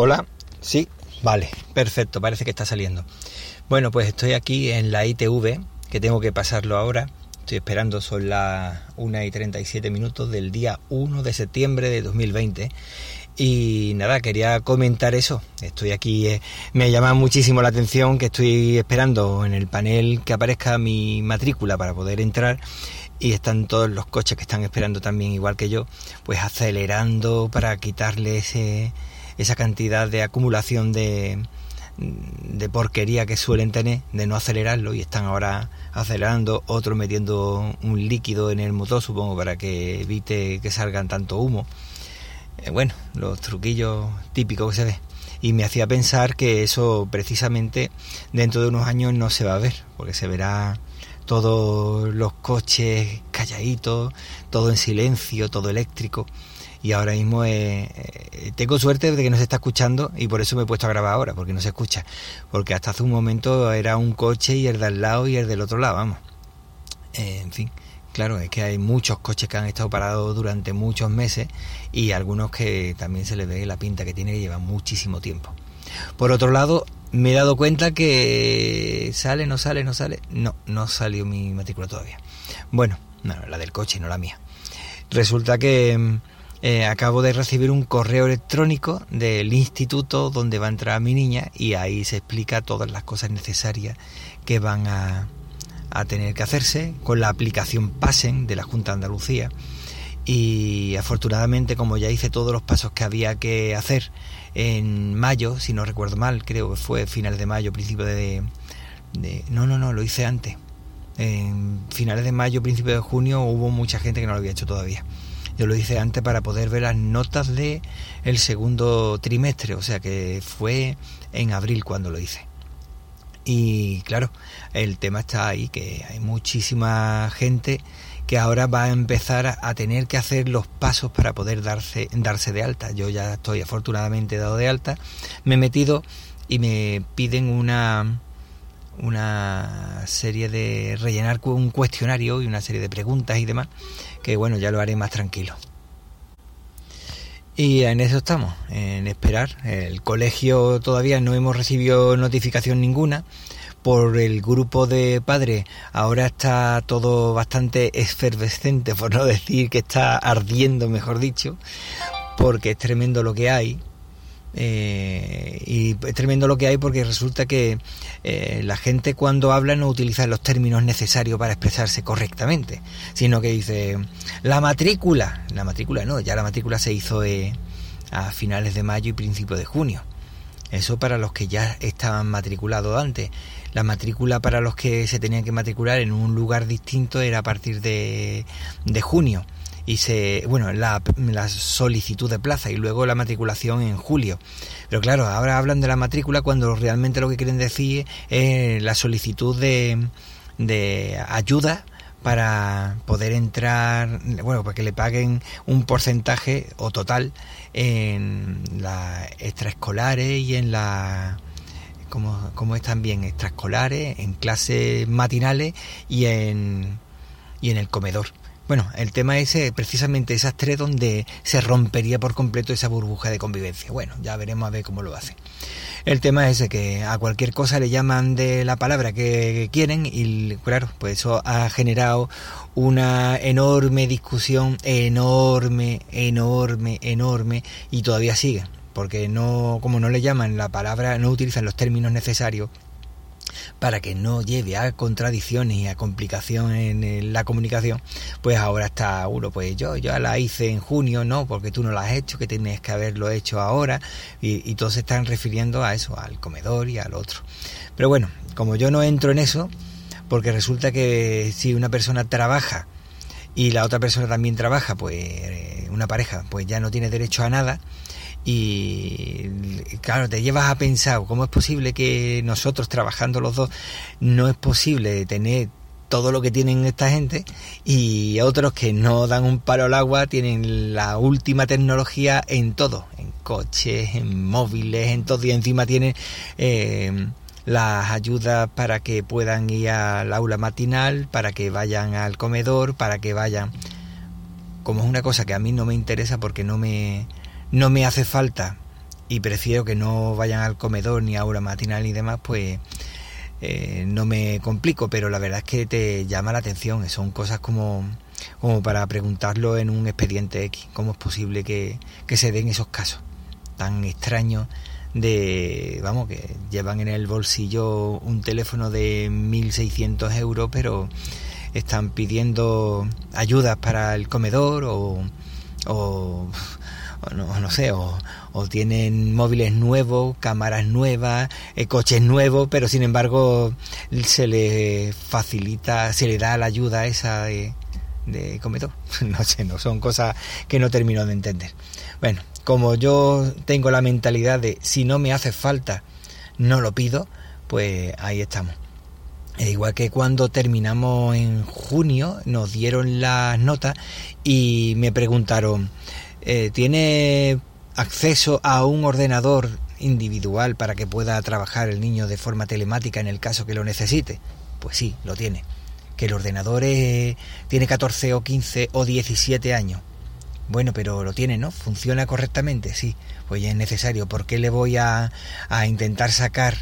[0.00, 0.26] Hola,
[0.60, 0.86] sí,
[1.24, 3.04] vale, perfecto, parece que está saliendo.
[3.68, 5.58] Bueno, pues estoy aquí en la ITV,
[5.90, 7.08] que tengo que pasarlo ahora.
[7.40, 12.68] Estoy esperando, son las 1 y 37 minutos del día 1 de septiembre de 2020.
[13.36, 15.42] Y nada, quería comentar eso.
[15.62, 16.40] Estoy aquí, eh,
[16.72, 21.76] me llama muchísimo la atención que estoy esperando en el panel que aparezca mi matrícula
[21.76, 22.60] para poder entrar
[23.18, 25.88] y están todos los coches que están esperando también igual que yo,
[26.22, 28.92] pues acelerando para quitarle ese
[29.38, 31.42] esa cantidad de acumulación de,
[31.98, 38.08] de porquería que suelen tener, de no acelerarlo, y están ahora acelerando, otros metiendo un
[38.08, 41.66] líquido en el motor, supongo, para que evite que salgan tanto humo.
[42.58, 44.98] Eh, bueno, los truquillos típicos que se ve.
[45.40, 47.90] Y me hacía pensar que eso precisamente
[48.32, 50.78] dentro de unos años no se va a ver, porque se verá
[51.26, 54.12] todos los coches calladitos,
[54.50, 56.26] todo en silencio, todo eléctrico
[56.82, 57.90] y ahora mismo eh,
[58.32, 60.86] eh, tengo suerte de que no se está escuchando y por eso me he puesto
[60.86, 62.04] a grabar ahora, porque no se escucha.
[62.50, 65.48] Porque hasta hace un momento era un coche y el de al lado y el
[65.48, 66.18] del otro lado, vamos.
[67.14, 67.70] Eh, en fin,
[68.12, 71.48] claro, es que hay muchos coches que han estado parados durante muchos meses
[71.90, 75.52] y algunos que también se les ve la pinta que tiene que lleva muchísimo tiempo.
[76.16, 80.20] Por otro lado, me he dado cuenta que sale, no sale, no sale.
[80.30, 82.18] No, no salió mi matrícula todavía.
[82.70, 84.38] Bueno, no, la del coche, no la mía.
[85.10, 86.20] Resulta que mm,
[86.60, 91.50] eh, acabo de recibir un correo electrónico del instituto donde va a entrar mi niña
[91.54, 93.96] y ahí se explica todas las cosas necesarias
[94.44, 95.28] que van a,
[95.90, 99.50] a tener que hacerse con la aplicación PASEN de la Junta de Andalucía.
[100.24, 104.12] Y afortunadamente, como ya hice todos los pasos que había que hacer
[104.54, 108.42] en mayo, si no recuerdo mal, creo que fue finales de mayo, principio de,
[109.14, 110.56] de no, no, no, lo hice antes.
[111.16, 114.66] En finales de mayo, principio de junio, hubo mucha gente que no lo había hecho
[114.66, 115.04] todavía.
[115.58, 117.82] Yo lo hice antes para poder ver las notas de
[118.24, 120.96] el segundo trimestre, o sea que fue
[121.32, 122.46] en abril cuando lo hice.
[123.44, 124.30] Y claro,
[124.72, 127.80] el tema está ahí, que hay muchísima gente
[128.28, 132.52] que ahora va a empezar a tener que hacer los pasos para poder darse, darse
[132.52, 132.90] de alta.
[132.92, 134.96] Yo ya estoy afortunadamente dado de alta,
[135.44, 136.04] me he metido
[136.46, 138.20] y me piden una,
[139.02, 143.68] una serie de rellenar un cuestionario y una serie de preguntas y demás
[144.22, 145.54] que bueno, ya lo haré más tranquilo.
[147.56, 149.56] Y en eso estamos, en esperar.
[149.64, 153.24] El colegio todavía no hemos recibido notificación ninguna.
[153.82, 160.16] Por el grupo de padres ahora está todo bastante efervescente, por no decir que está
[160.18, 161.56] ardiendo, mejor dicho,
[162.36, 163.80] porque es tremendo lo que hay.
[164.54, 167.78] Eh, y es tremendo lo que hay porque resulta que
[168.24, 172.80] eh, la gente cuando habla no utiliza los términos necesarios para expresarse correctamente,
[173.12, 173.98] sino que dice
[174.42, 177.52] la matrícula, la matrícula no, ya la matrícula se hizo eh,
[178.10, 180.02] a finales de mayo y principio de junio.
[180.70, 183.30] Eso para los que ya estaban matriculados antes.
[183.72, 187.42] La matrícula para los que se tenían que matricular en un lugar distinto era a
[187.42, 188.44] partir de,
[188.84, 189.46] de junio
[189.88, 191.00] y se, bueno, la,
[191.48, 194.38] solicitud de plaza y luego la matriculación en julio.
[194.90, 198.94] Pero claro, ahora hablan de la matrícula cuando realmente lo que quieren decir es la
[198.94, 200.08] solicitud de,
[200.58, 201.86] de ayuda
[202.22, 207.32] para poder entrar, bueno, para que le paguen un porcentaje o total
[207.72, 211.38] en las extraescolares y en la
[212.10, 215.72] como, como es también extraescolares, en clases matinales
[216.10, 216.98] y en,
[217.62, 218.26] y en el comedor.
[218.68, 223.38] Bueno, el tema es precisamente esas tres donde se rompería por completo esa burbuja de
[223.38, 223.90] convivencia.
[223.90, 225.36] Bueno, ya veremos a ver cómo lo hacen.
[226.04, 230.56] El tema es que a cualquier cosa le llaman de la palabra que quieren y
[230.56, 232.28] claro, pues eso ha generado
[232.74, 240.58] una enorme discusión, enorme, enorme, enorme y todavía sigue, porque no como no le llaman
[240.58, 242.68] la palabra, no utilizan los términos necesarios
[243.78, 248.00] para que no lleve a contradicciones y a complicaciones en la comunicación,
[248.42, 251.92] pues ahora está uno, pues yo ya la hice en junio, no, porque tú no
[251.92, 254.00] la has hecho, que tienes que haberlo hecho ahora,
[254.40, 257.40] y, todos se están refiriendo a eso, al comedor y al otro.
[257.96, 259.68] Pero bueno, como yo no entro en eso,
[260.28, 262.86] porque resulta que si una persona trabaja
[263.54, 267.42] y la otra persona también trabaja, pues eh, una pareja, pues ya no tiene derecho
[267.42, 267.80] a nada,
[268.50, 269.50] y
[270.00, 273.68] claro, te llevas a pensar cómo es posible que nosotros trabajando los dos
[274.20, 275.68] no es posible tener
[276.08, 277.44] todo lo que tienen esta gente
[277.84, 283.04] y otros que no dan un palo al agua tienen la última tecnología en todo,
[283.18, 286.14] en coches, en móviles, en todo y encima tienen
[286.56, 287.28] eh,
[287.66, 293.18] las ayudas para que puedan ir al aula matinal, para que vayan al comedor, para
[293.18, 293.72] que vayan
[294.84, 297.26] como es una cosa que a mí no me interesa porque no me
[297.70, 298.76] no me hace falta
[299.28, 302.78] y prefiero que no vayan al comedor ni a hora matinal y demás, pues
[303.60, 307.60] eh, no me complico, pero la verdad es que te llama la atención, son cosas
[307.60, 308.04] como,
[308.60, 312.88] como para preguntarlo en un expediente X, cómo es posible que, que se den esos
[312.88, 313.20] casos
[313.76, 314.66] tan extraños
[315.14, 321.08] de, vamos, que llevan en el bolsillo un teléfono de 1.600 euros, pero
[321.74, 325.22] están pidiendo ayudas para el comedor o,
[325.86, 326.48] o,
[327.34, 328.16] no, no, sé, o,
[328.52, 333.74] o, tienen móviles nuevos, cámaras nuevas, eh, coches nuevos, pero sin embargo
[334.24, 337.74] se le facilita, se le da la ayuda esa de,
[338.26, 338.90] de comedor.
[339.22, 340.36] No sé, no son cosas
[340.68, 341.72] que no termino de entender.
[342.20, 346.02] Bueno, como yo tengo la mentalidad de si no me hace falta,
[346.56, 347.28] no lo pido,
[347.66, 348.74] pues ahí estamos.
[349.58, 353.94] E igual que cuando terminamos en junio, nos dieron las notas
[354.44, 355.90] y me preguntaron,
[356.42, 357.58] eh, ¿tiene
[357.96, 363.26] acceso a un ordenador individual para que pueda trabajar el niño de forma telemática en
[363.26, 364.40] el caso que lo necesite?
[364.80, 365.64] Pues sí, lo tiene.
[366.16, 370.00] Que el ordenador tiene 14 o 15 o 17 años.
[370.68, 371.70] Bueno, pero lo tiene, ¿no?
[371.70, 372.94] ¿Funciona correctamente?
[372.94, 373.16] Sí.
[373.48, 374.26] Pues ya es necesario.
[374.26, 375.32] ¿Por qué le voy a,
[375.68, 376.76] a intentar sacar,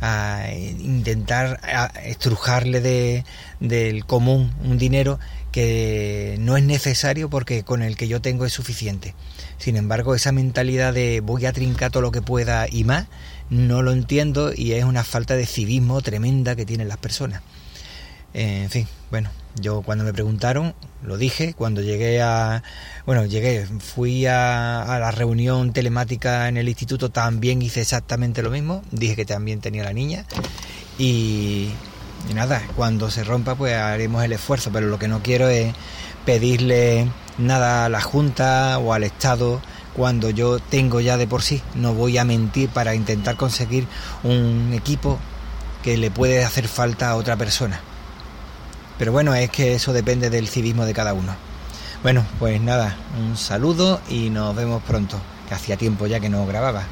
[0.00, 1.60] a intentar
[2.04, 3.24] estrujarle de,
[3.60, 5.18] del común un dinero
[5.52, 9.14] que no es necesario porque con el que yo tengo es suficiente?
[9.58, 13.06] Sin embargo, esa mentalidad de voy a trincar todo lo que pueda y más,
[13.50, 17.42] no lo entiendo y es una falta de civismo tremenda que tienen las personas.
[18.34, 19.30] En fin, bueno,
[19.60, 22.62] yo cuando me preguntaron, lo dije, cuando llegué a,
[23.06, 28.82] bueno, llegué, fui a, la reunión telemática en el instituto, también hice exactamente lo mismo,
[28.92, 30.24] dije que también tenía la niña
[30.98, 31.70] y,
[32.28, 35.72] y nada, cuando se rompa pues haremos el esfuerzo, pero lo que no quiero es
[36.26, 37.08] pedirle
[37.38, 39.60] nada a la Junta o al Estado
[39.96, 43.86] cuando yo tengo ya de por sí, no voy a mentir para intentar conseguir
[44.22, 45.18] un equipo
[45.82, 47.80] que le puede hacer falta a otra persona.
[48.98, 51.34] Pero bueno, es que eso depende del civismo de cada uno.
[52.02, 56.46] Bueno, pues nada, un saludo y nos vemos pronto, que hacía tiempo ya que no
[56.46, 56.84] grababa.